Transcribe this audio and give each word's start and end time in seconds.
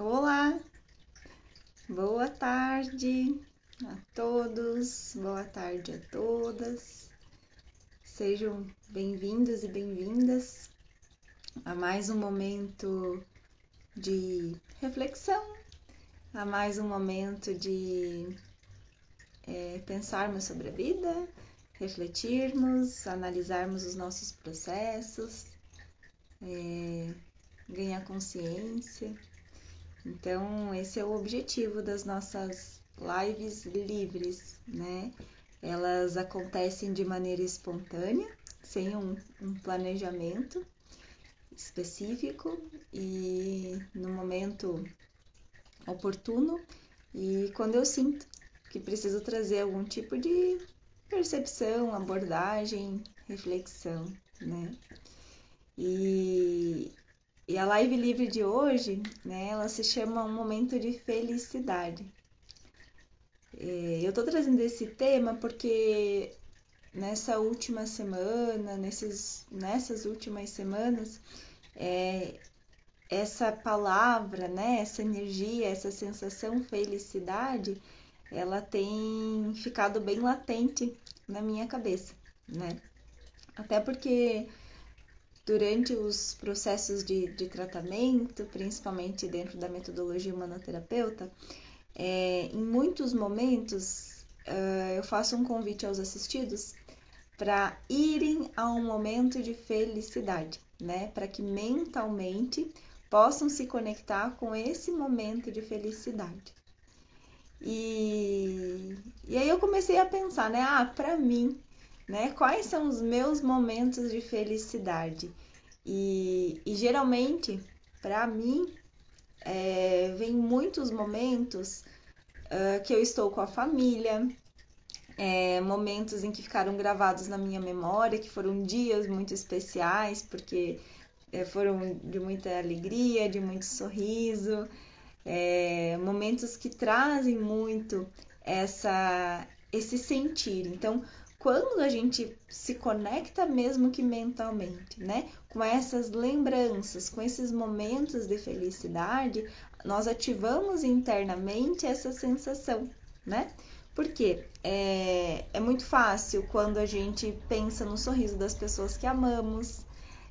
Olá, 0.00 0.56
boa 1.88 2.28
tarde 2.28 3.36
a 3.84 3.98
todos, 4.14 5.16
boa 5.16 5.42
tarde 5.42 5.92
a 5.92 5.98
todas. 6.12 7.10
Sejam 8.04 8.64
bem-vindos 8.90 9.64
e 9.64 9.68
bem-vindas 9.68 10.70
a 11.64 11.74
mais 11.74 12.10
um 12.10 12.16
momento 12.16 13.20
de 13.96 14.54
reflexão, 14.80 15.42
a 16.32 16.44
mais 16.44 16.78
um 16.78 16.86
momento 16.86 17.52
de 17.52 18.36
é, 19.48 19.82
pensarmos 19.84 20.44
sobre 20.44 20.68
a 20.68 20.72
vida, 20.72 21.28
refletirmos, 21.72 23.04
analisarmos 23.08 23.84
os 23.84 23.96
nossos 23.96 24.30
processos, 24.30 25.46
é, 26.40 27.12
ganhar 27.68 28.04
consciência. 28.04 29.12
Então, 30.08 30.74
esse 30.74 30.98
é 30.98 31.04
o 31.04 31.14
objetivo 31.14 31.82
das 31.82 32.04
nossas 32.04 32.80
lives 32.98 33.66
livres, 33.66 34.58
né? 34.66 35.12
Elas 35.60 36.16
acontecem 36.16 36.94
de 36.94 37.04
maneira 37.04 37.42
espontânea, 37.42 38.26
sem 38.62 38.96
um, 38.96 39.16
um 39.40 39.54
planejamento 39.54 40.64
específico 41.54 42.58
e 42.92 43.78
no 43.94 44.08
momento 44.08 44.82
oportuno 45.86 46.60
e 47.14 47.52
quando 47.54 47.74
eu 47.74 47.84
sinto 47.84 48.26
que 48.70 48.80
preciso 48.80 49.20
trazer 49.20 49.60
algum 49.60 49.84
tipo 49.84 50.16
de 50.16 50.58
percepção, 51.08 51.94
abordagem, 51.94 53.02
reflexão, 53.26 54.06
né? 54.40 54.74
E, 55.76 56.92
e 57.48 57.56
a 57.56 57.64
live 57.64 57.96
livre 57.96 58.26
de 58.26 58.44
hoje, 58.44 59.02
né, 59.24 59.48
ela 59.48 59.68
se 59.70 59.82
chama 59.82 60.22
Um 60.22 60.32
Momento 60.32 60.78
de 60.78 60.92
Felicidade. 60.92 62.06
É, 63.56 64.00
eu 64.02 64.12
tô 64.12 64.22
trazendo 64.22 64.60
esse 64.60 64.86
tema 64.86 65.34
porque 65.34 66.36
nessa 66.92 67.38
última 67.38 67.86
semana, 67.86 68.76
nesses, 68.76 69.46
nessas 69.50 70.04
últimas 70.04 70.50
semanas, 70.50 71.22
é, 71.74 72.34
essa 73.08 73.50
palavra, 73.50 74.46
né, 74.46 74.80
essa 74.80 75.00
energia, 75.00 75.68
essa 75.68 75.90
sensação 75.90 76.62
felicidade, 76.62 77.80
ela 78.30 78.60
tem 78.60 79.54
ficado 79.54 80.02
bem 80.02 80.20
latente 80.20 80.94
na 81.26 81.40
minha 81.40 81.66
cabeça, 81.66 82.12
né? 82.46 82.76
Até 83.56 83.80
porque 83.80 84.46
durante 85.48 85.94
os 85.94 86.34
processos 86.34 87.02
de, 87.02 87.26
de 87.28 87.48
tratamento, 87.48 88.44
principalmente 88.52 89.26
dentro 89.26 89.56
da 89.56 89.66
metodologia 89.66 90.34
humanoterapeuta, 90.34 91.32
é, 91.94 92.50
em 92.52 92.62
muitos 92.62 93.14
momentos 93.14 94.26
uh, 94.46 94.92
eu 94.94 95.02
faço 95.02 95.36
um 95.36 95.44
convite 95.44 95.86
aos 95.86 95.98
assistidos 95.98 96.74
para 97.38 97.80
irem 97.88 98.50
a 98.54 98.70
um 98.70 98.84
momento 98.84 99.42
de 99.42 99.54
felicidade, 99.54 100.60
né? 100.78 101.10
Para 101.14 101.26
que 101.26 101.40
mentalmente 101.40 102.70
possam 103.08 103.48
se 103.48 103.66
conectar 103.66 104.32
com 104.32 104.54
esse 104.54 104.90
momento 104.90 105.50
de 105.50 105.62
felicidade. 105.62 106.52
E, 107.58 108.98
e 109.26 109.38
aí 109.38 109.48
eu 109.48 109.58
comecei 109.58 109.96
a 109.96 110.04
pensar, 110.04 110.50
né? 110.50 110.60
Ah, 110.60 110.84
para 110.84 111.16
mim, 111.16 111.58
né? 112.08 112.30
Quais 112.30 112.66
são 112.66 112.88
os 112.88 113.02
meus 113.02 113.40
momentos 113.40 114.10
de 114.10 114.20
felicidade? 114.20 115.30
E, 115.84 116.60
e 116.64 116.74
geralmente, 116.74 117.60
para 118.00 118.26
mim, 118.26 118.74
é, 119.42 120.14
vem 120.16 120.32
muitos 120.32 120.90
momentos 120.90 121.84
uh, 122.46 122.82
que 122.84 122.92
eu 122.92 123.00
estou 123.00 123.30
com 123.30 123.40
a 123.40 123.46
família, 123.46 124.26
é, 125.16 125.60
momentos 125.60 126.22
em 126.22 126.30
que 126.30 126.42
ficaram 126.42 126.76
gravados 126.76 127.28
na 127.28 127.36
minha 127.36 127.60
memória, 127.60 128.18
que 128.18 128.30
foram 128.30 128.62
dias 128.62 129.06
muito 129.06 129.34
especiais, 129.34 130.22
porque 130.22 130.80
é, 131.32 131.44
foram 131.44 131.98
de 132.04 132.20
muita 132.20 132.56
alegria, 132.58 133.28
de 133.28 133.40
muito 133.40 133.64
sorriso, 133.64 134.68
é, 135.24 135.96
momentos 135.98 136.56
que 136.56 136.70
trazem 136.70 137.36
muito 137.36 138.06
essa 138.42 139.46
esse 139.70 139.98
sentir. 139.98 140.66
Então, 140.66 141.04
quando 141.38 141.80
a 141.80 141.88
gente 141.88 142.36
se 142.48 142.74
conecta 142.74 143.46
mesmo 143.46 143.90
que 143.90 144.02
mentalmente, 144.02 145.00
né, 145.00 145.28
com 145.48 145.62
essas 145.62 146.10
lembranças, 146.10 147.08
com 147.08 147.22
esses 147.22 147.52
momentos 147.52 148.26
de 148.26 148.36
felicidade, 148.38 149.48
nós 149.84 150.08
ativamos 150.08 150.82
internamente 150.82 151.86
essa 151.86 152.12
sensação, 152.12 152.90
né? 153.24 153.52
Porque 153.94 154.44
é, 154.62 155.44
é 155.52 155.60
muito 155.60 155.84
fácil 155.84 156.46
quando 156.50 156.78
a 156.78 156.86
gente 156.86 157.36
pensa 157.48 157.84
no 157.84 157.96
sorriso 157.96 158.36
das 158.36 158.54
pessoas 158.54 158.96
que 158.96 159.06
amamos, 159.06 159.84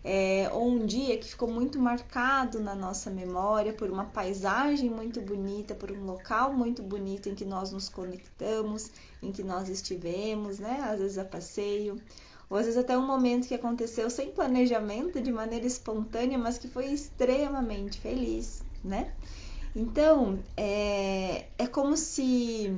é, 0.09 0.49
ou 0.53 0.69
um 0.69 0.85
dia 0.85 1.17
que 1.17 1.27
ficou 1.27 1.49
muito 1.49 1.77
marcado 1.77 2.61
na 2.61 2.73
nossa 2.73 3.09
memória 3.09 3.73
por 3.73 3.91
uma 3.91 4.05
paisagem 4.05 4.89
muito 4.89 5.19
bonita, 5.19 5.75
por 5.75 5.91
um 5.91 6.05
local 6.05 6.53
muito 6.53 6.81
bonito 6.81 7.27
em 7.27 7.35
que 7.35 7.43
nós 7.43 7.73
nos 7.73 7.89
conectamos, 7.89 8.89
em 9.21 9.33
que 9.33 9.43
nós 9.43 9.67
estivemos, 9.67 10.59
né? 10.59 10.79
Às 10.89 10.99
vezes 10.99 11.17
a 11.17 11.25
passeio, 11.25 12.01
ou 12.49 12.57
às 12.57 12.63
vezes 12.63 12.79
até 12.79 12.97
um 12.97 13.05
momento 13.05 13.49
que 13.49 13.53
aconteceu 13.53 14.09
sem 14.09 14.31
planejamento, 14.31 15.21
de 15.21 15.29
maneira 15.29 15.67
espontânea, 15.67 16.37
mas 16.37 16.57
que 16.57 16.69
foi 16.69 16.85
extremamente 16.85 17.99
feliz, 17.99 18.63
né? 18.81 19.13
Então, 19.75 20.39
é, 20.55 21.47
é 21.57 21.67
como 21.67 21.97
se 21.97 22.73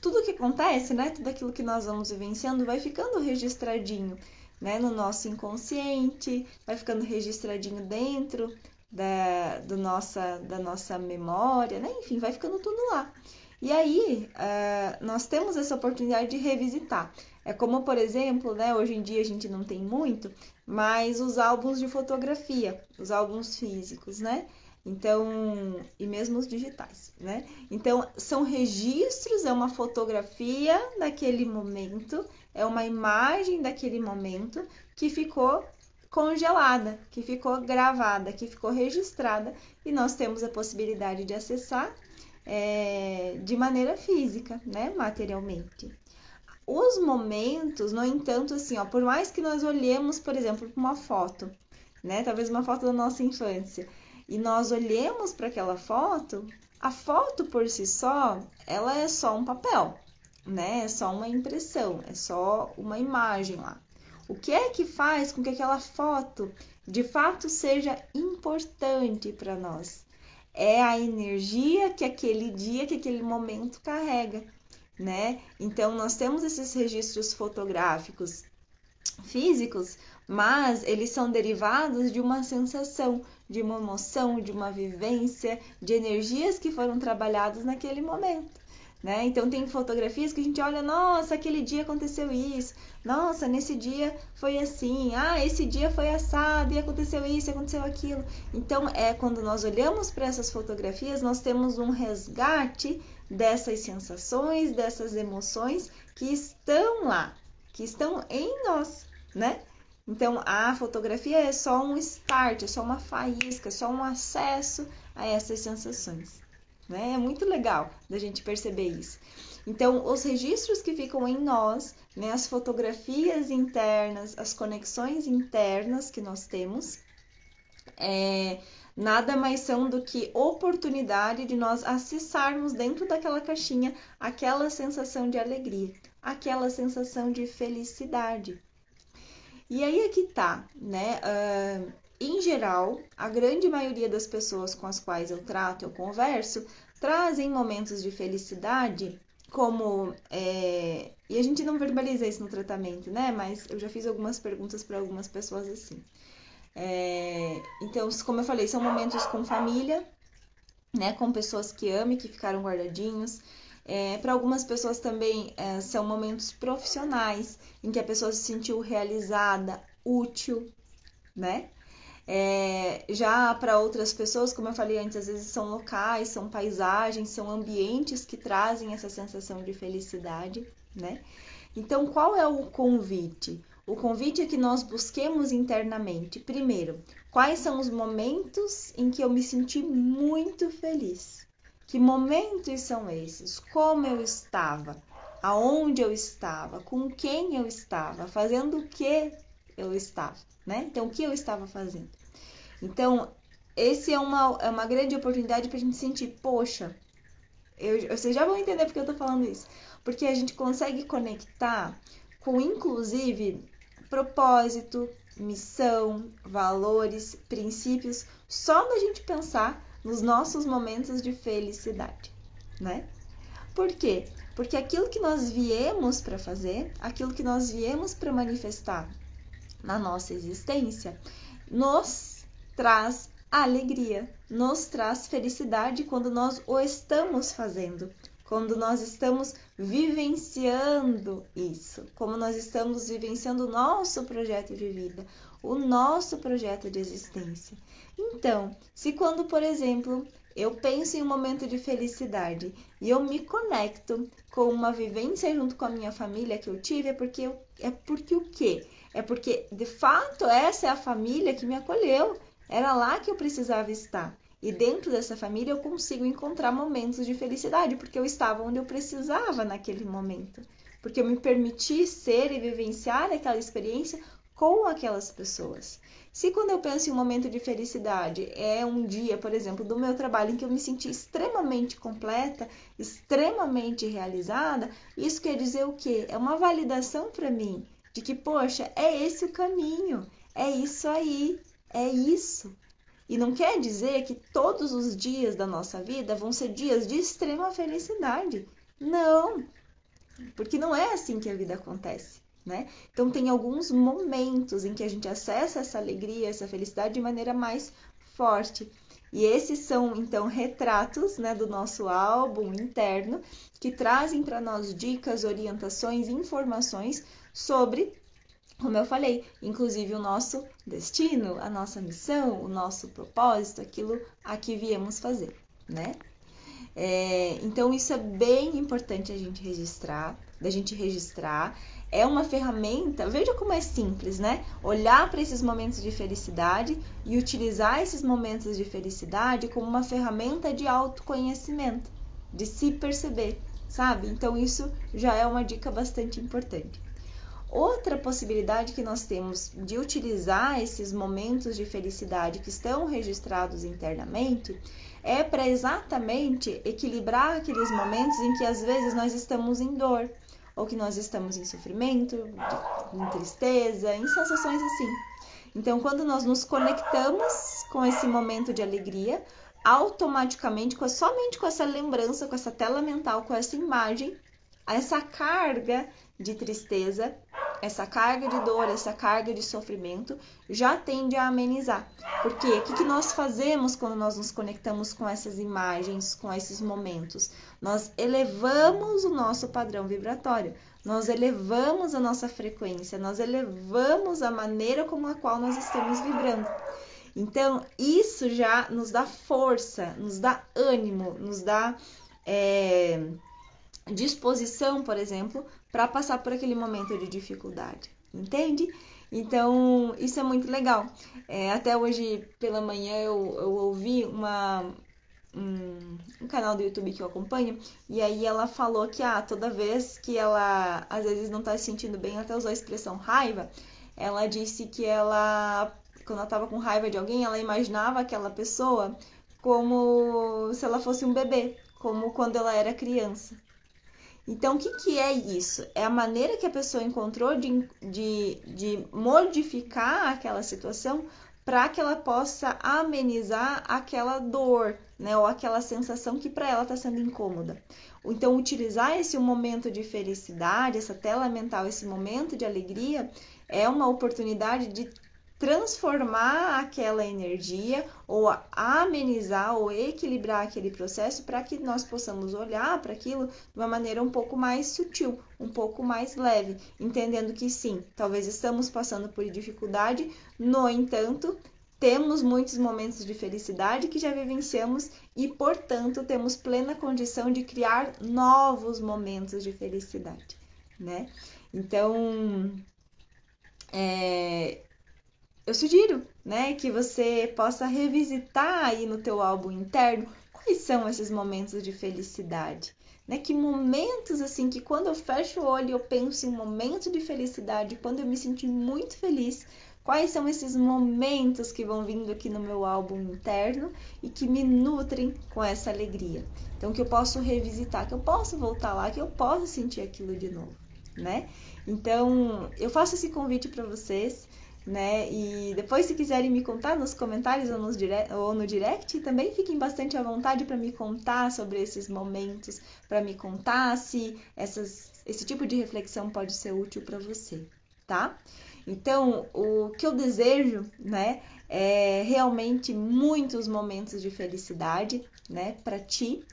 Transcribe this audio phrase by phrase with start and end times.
[0.00, 1.10] tudo que acontece, né?
[1.10, 4.18] Tudo aquilo que nós vamos vivenciando vai ficando registradinho
[4.62, 8.56] né, no nosso inconsciente, vai ficando registradinho dentro
[8.90, 11.90] da, do nossa, da nossa memória, né?
[11.98, 13.12] enfim, vai ficando tudo lá.
[13.60, 17.12] E aí, uh, nós temos essa oportunidade de revisitar.
[17.44, 20.32] É como, por exemplo, né, hoje em dia a gente não tem muito,
[20.64, 24.46] mas os álbuns de fotografia, os álbuns físicos, né?
[24.86, 27.44] Então, e mesmo os digitais, né?
[27.70, 32.24] Então, são registros, é uma fotografia daquele momento
[32.54, 35.64] é uma imagem daquele momento que ficou
[36.10, 39.54] congelada, que ficou gravada, que ficou registrada
[39.84, 41.92] e nós temos a possibilidade de acessar
[42.44, 45.90] é, de maneira física, né, materialmente.
[46.66, 50.94] Os momentos, no entanto, assim, ó, por mais que nós olhemos, por exemplo, para uma
[50.94, 51.50] foto,
[52.04, 53.88] né, talvez uma foto da nossa infância,
[54.28, 56.46] e nós olhemos para aquela foto,
[56.80, 59.98] a foto por si só, ela é só um papel,
[60.46, 60.84] né?
[60.84, 63.80] É só uma impressão, é só uma imagem lá.
[64.28, 66.52] O que é que faz com que aquela foto
[66.86, 70.04] de fato seja importante para nós?
[70.54, 74.44] É a energia que aquele dia, que aquele momento carrega,
[74.98, 75.40] né?
[75.58, 78.44] Então nós temos esses registros fotográficos
[79.24, 85.94] físicos, mas eles são derivados de uma sensação, de uma emoção, de uma vivência, de
[85.94, 88.61] energias que foram trabalhadas naquele momento.
[89.02, 89.24] Né?
[89.24, 92.72] Então tem fotografias que a gente olha, nossa, aquele dia aconteceu isso,
[93.04, 98.24] nossa, nesse dia foi assim, ah, esse dia foi assado e aconteceu isso, aconteceu aquilo.
[98.54, 105.16] Então é quando nós olhamos para essas fotografias, nós temos um resgate dessas sensações, dessas
[105.16, 107.34] emoções que estão lá,
[107.72, 109.60] que estão em nós, né?
[110.06, 114.86] Então, a fotografia é só um start, é só uma faísca, é só um acesso
[115.14, 116.42] a essas sensações.
[116.92, 117.14] Né?
[117.14, 119.18] É muito legal da gente perceber isso.
[119.66, 126.20] Então, os registros que ficam em nós, né, as fotografias internas, as conexões internas que
[126.20, 126.98] nós temos,
[127.96, 128.60] é,
[128.94, 135.38] nada mais são do que oportunidade de nós acessarmos dentro daquela caixinha aquela sensação de
[135.38, 138.62] alegria, aquela sensação de felicidade.
[139.70, 141.18] E aí é que tá, né?
[141.24, 141.92] Uh,
[142.24, 146.64] em geral, a grande maioria das pessoas com as quais eu trato, eu converso,
[147.02, 149.20] trazem momentos de felicidade
[149.50, 150.14] como.
[150.30, 151.10] É...
[151.28, 153.32] E a gente não verbaliza isso no tratamento, né?
[153.32, 156.00] Mas eu já fiz algumas perguntas para algumas pessoas assim.
[156.76, 157.60] É...
[157.82, 160.06] Então, como eu falei, são momentos com família,
[160.96, 161.12] né?
[161.14, 163.40] Com pessoas que amam, que ficaram guardadinhos.
[163.84, 168.78] É, para algumas pessoas também é, são momentos profissionais em que a pessoa se sentiu
[168.78, 170.72] realizada, útil,
[171.34, 171.68] né?
[172.26, 177.30] É, já para outras pessoas, como eu falei antes, às vezes são locais, são paisagens,
[177.30, 181.20] são ambientes que trazem essa sensação de felicidade, né?
[181.74, 183.60] Então, qual é o convite?
[183.84, 189.28] O convite é que nós busquemos internamente, primeiro, quais são os momentos em que eu
[189.28, 191.46] me senti muito feliz.
[191.88, 193.58] Que momentos são esses?
[193.58, 195.02] Como eu estava?
[195.42, 196.80] Aonde eu estava?
[196.80, 198.28] Com quem eu estava?
[198.28, 199.32] Fazendo o que
[199.76, 200.84] eu estava, né?
[200.90, 202.08] Então, o que eu estava fazendo?
[202.80, 203.32] Então,
[203.76, 206.94] esse é uma, é uma grande oportunidade para a gente sentir, poxa,
[207.78, 209.66] eu, vocês já vão entender porque eu tô falando isso.
[210.04, 211.98] Porque a gente consegue conectar
[212.40, 213.64] com, inclusive,
[214.10, 222.32] propósito, missão, valores, princípios, só da gente pensar nos nossos momentos de felicidade,
[222.80, 223.08] né?
[223.74, 224.26] Por quê?
[224.54, 229.08] Porque aquilo que nós viemos para fazer, aquilo que nós viemos para manifestar
[229.82, 231.18] na nossa existência,
[231.70, 232.44] nos
[232.76, 238.10] traz alegria, nos traz felicidade quando nós o estamos fazendo,
[238.44, 245.26] quando nós estamos vivenciando isso, como nós estamos vivenciando o nosso projeto de vida,
[245.62, 247.76] o nosso projeto de existência.
[248.18, 253.38] Então, se quando, por exemplo, eu penso em um momento de felicidade e eu me
[253.38, 257.56] conecto com uma vivência junto com a minha família que eu tive, é porque eu,
[257.80, 258.86] é porque o quê?
[259.14, 262.38] É porque de fato essa é a família que me acolheu.
[262.68, 264.34] Era lá que eu precisava estar.
[264.62, 268.84] E dentro dessa família eu consigo encontrar momentos de felicidade, porque eu estava onde eu
[268.84, 270.62] precisava naquele momento.
[271.02, 274.22] Porque eu me permiti ser e vivenciar aquela experiência
[274.54, 276.00] com aquelas pessoas.
[276.32, 279.98] Se quando eu penso em um momento de felicidade é um dia, por exemplo, do
[279.98, 282.68] meu trabalho em que eu me senti extremamente completa,
[282.98, 286.26] extremamente realizada, isso quer dizer o quê?
[286.28, 291.60] É uma validação para mim de que, poxa, é esse o caminho, é isso aí,
[291.90, 292.76] é isso.
[293.28, 297.16] E não quer dizer que todos os dias da nossa vida vão ser dias de
[297.16, 298.68] extrema felicidade.
[299.00, 299.64] Não,
[300.54, 302.42] porque não é assim que a vida acontece.
[302.64, 302.88] Né?
[303.12, 307.52] Então tem alguns momentos em que a gente acessa essa alegria, essa felicidade de maneira
[307.52, 307.92] mais
[308.36, 308.90] forte.
[309.32, 313.40] E esses são então retratos, né, do nosso álbum interno
[313.80, 318.12] que trazem para nós dicas, orientações, informações sobre
[318.82, 324.56] como eu falei, inclusive o nosso destino, a nossa missão, o nosso propósito, aquilo a
[324.56, 325.56] que viemos fazer,
[325.88, 326.16] né?
[326.96, 331.78] É, então isso é bem importante a gente registrar, da gente registrar.
[332.10, 334.64] É uma ferramenta, veja como é simples, né?
[334.82, 340.74] Olhar para esses momentos de felicidade e utilizar esses momentos de felicidade como uma ferramenta
[340.74, 342.10] de autoconhecimento,
[342.52, 344.26] de se perceber, sabe?
[344.26, 347.00] Então isso já é uma dica bastante importante.
[347.72, 354.78] Outra possibilidade que nós temos de utilizar esses momentos de felicidade que estão registrados internamente
[355.22, 360.28] é para exatamente equilibrar aqueles momentos em que às vezes nós estamos em dor,
[360.76, 362.36] ou que nós estamos em sofrimento,
[363.14, 365.08] em tristeza, em sensações assim.
[365.74, 369.42] Então, quando nós nos conectamos com esse momento de alegria,
[369.82, 374.36] automaticamente, somente com essa lembrança, com essa tela mental, com essa imagem,
[374.86, 376.06] essa carga
[376.42, 377.34] de tristeza
[377.82, 380.38] essa carga de dor, essa carga de sofrimento
[380.70, 382.08] já tende a amenizar.
[382.40, 386.80] Porque o que, que nós fazemos quando nós nos conectamos com essas imagens, com esses
[386.80, 387.50] momentos?
[387.80, 395.02] Nós elevamos o nosso padrão vibratório, nós elevamos a nossa frequência, nós elevamos a maneira
[395.02, 396.68] como a qual nós estamos vibrando.
[397.34, 401.96] Então, isso já nos dá força, nos dá ânimo, nos dá
[402.46, 403.26] é,
[404.06, 408.88] disposição, por exemplo, para passar por aquele momento de dificuldade, entende?
[409.30, 411.06] Então, isso é muito legal.
[411.46, 414.94] É, até hoje pela manhã eu, eu ouvi uma,
[415.54, 419.68] um, um, canal do YouTube que eu acompanho, e aí ela falou que ah, toda
[419.68, 423.70] vez que ela às vezes não tá se sentindo bem, até usou a expressão raiva,
[424.16, 425.94] ela disse que ela,
[426.24, 429.16] quando ela tava com raiva de alguém, ela imaginava aquela pessoa
[429.60, 433.56] como se ela fosse um bebê, como quando ela era criança.
[434.46, 435.86] Então, o que, que é isso?
[435.94, 441.24] É a maneira que a pessoa encontrou de, de, de modificar aquela situação
[441.64, 446.96] para que ela possa amenizar aquela dor, né, ou aquela sensação que para ela está
[446.96, 447.80] sendo incômoda.
[448.24, 453.30] Então, utilizar esse momento de felicidade, essa tela mental, esse momento de alegria,
[453.68, 455.08] é uma oportunidade de
[455.62, 463.12] transformar aquela energia ou amenizar ou equilibrar aquele processo para que nós possamos olhar para
[463.12, 468.02] aquilo de uma maneira um pouco mais sutil, um pouco mais leve, entendendo que sim,
[468.16, 471.56] talvez estamos passando por dificuldade, no entanto,
[472.00, 478.14] temos muitos momentos de felicidade que já vivenciamos e, portanto, temos plena condição de criar
[478.20, 480.58] novos momentos de felicidade,
[480.98, 481.28] né?
[481.72, 482.74] Então,
[483.92, 484.82] é,
[485.66, 491.30] eu sugiro, né, que você possa revisitar aí no teu álbum interno quais são esses
[491.30, 492.94] momentos de felicidade,
[493.26, 493.38] né?
[493.38, 497.20] Que momentos assim que quando eu fecho o olho eu penso em um momento de
[497.20, 499.66] felicidade, quando eu me senti muito feliz,
[500.04, 503.92] quais são esses momentos que vão vindo aqui no meu álbum interno
[504.22, 506.44] e que me nutrem com essa alegria.
[506.76, 510.36] Então que eu posso revisitar, que eu posso voltar lá, que eu posso sentir aquilo
[510.36, 510.74] de novo,
[511.16, 511.48] né?
[511.86, 514.48] Então, eu faço esse convite para vocês
[514.86, 515.30] né?
[515.30, 519.54] E depois, se quiserem me contar nos comentários ou, nos direct, ou no direct, também
[519.54, 525.10] fiquem bastante à vontade para me contar sobre esses momentos, para me contar se essas,
[525.24, 527.66] esse tipo de reflexão pode ser útil para você,
[528.06, 528.38] tá?
[528.86, 536.44] Então, o que eu desejo, né, é realmente muitos momentos de felicidade, né, para ti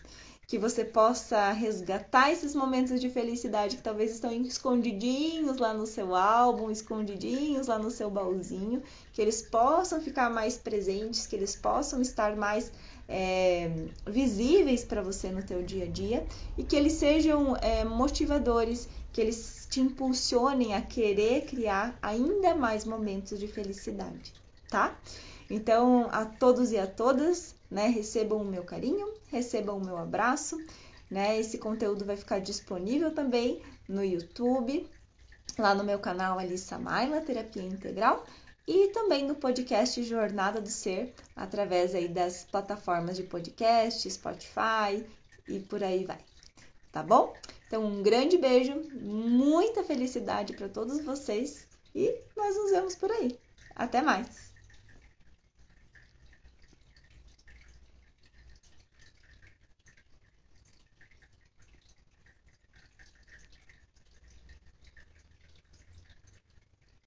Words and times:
que 0.50 0.58
você 0.58 0.84
possa 0.84 1.52
resgatar 1.52 2.32
esses 2.32 2.56
momentos 2.56 3.00
de 3.00 3.08
felicidade 3.08 3.78
que 3.78 3.84
talvez 3.84 4.12
estão 4.12 4.32
escondidinhos 4.32 5.58
lá 5.58 5.76
no 5.76 5.86
seu 5.86 6.16
álbum, 6.16 6.72
escondidinhos 6.72 7.68
lá 7.68 7.78
no 7.78 7.92
seu 7.92 8.10
baúzinho, 8.10 8.82
que 9.14 9.22
eles 9.22 9.44
possam 9.44 10.02
ficar 10.02 10.28
mais 10.32 10.58
presentes, 10.58 11.28
que 11.28 11.36
eles 11.36 11.56
possam 11.56 12.02
estar 12.02 12.36
mais 12.36 12.72
é, 13.08 13.70
visíveis 14.08 14.84
para 14.84 15.04
você 15.04 15.30
no 15.30 15.44
teu 15.44 15.62
dia 15.62 15.86
a 15.86 15.88
dia 15.88 16.26
e 16.58 16.64
que 16.64 16.76
eles 16.76 16.94
sejam 16.94 17.56
é, 17.58 17.86
motivadores, 17.86 18.90
que 19.14 19.22
eles 19.22 19.68
te 19.70 19.80
impulsionem 19.80 20.74
a 20.74 20.82
querer 20.82 21.46
criar 21.46 21.96
ainda 22.02 22.56
mais 22.56 22.86
momentos 22.86 23.38
de 23.38 23.48
felicidade, 23.48 24.34
tá? 24.68 24.98
Então, 25.50 26.08
a 26.12 26.26
todos 26.26 26.72
e 26.72 26.78
a 26.78 26.86
todas, 26.86 27.56
né, 27.72 27.88
recebam 27.88 28.42
o 28.42 28.46
meu 28.46 28.64
carinho, 28.64 29.14
recebam 29.28 29.78
o 29.78 29.84
meu 29.84 29.98
abraço, 29.98 30.58
né? 31.10 31.40
Esse 31.40 31.58
conteúdo 31.58 32.06
vai 32.06 32.16
ficar 32.16 32.40
disponível 32.40 33.12
também 33.14 33.62
no 33.88 34.04
YouTube, 34.04 34.88
lá 35.58 35.74
no 35.74 35.84
meu 35.84 36.00
canal 36.00 36.38
Alissa 36.38 36.78
Maila, 36.78 37.22
Terapia 37.22 37.64
Integral, 37.64 38.26
e 38.68 38.90
também 38.90 39.26
no 39.26 39.34
podcast 39.34 40.04
Jornada 40.04 40.62
do 40.62 40.70
Ser, 40.70 41.14
através 41.36 41.96
aí 41.96 42.08
das 42.08 42.44
plataformas 42.44 43.18
de 43.18 43.24
podcast, 43.24 44.10
Spotify 44.10 45.04
e 45.48 45.60
por 45.60 45.84
aí 45.84 46.06
vai. 46.06 46.20
Tá 46.92 47.02
bom? 47.02 47.34
Então, 47.66 47.84
um 47.84 48.04
grande 48.04 48.38
beijo, 48.38 48.74
muita 49.02 49.84
felicidade 49.84 50.54
para 50.54 50.70
todos 50.70 51.04
vocês 51.04 51.68
e 51.96 52.16
nós 52.38 52.56
nos 52.56 52.72
vemos 52.72 52.96
por 52.96 53.12
aí. 53.12 53.40
Até 53.76 54.02
mais! 54.02 54.49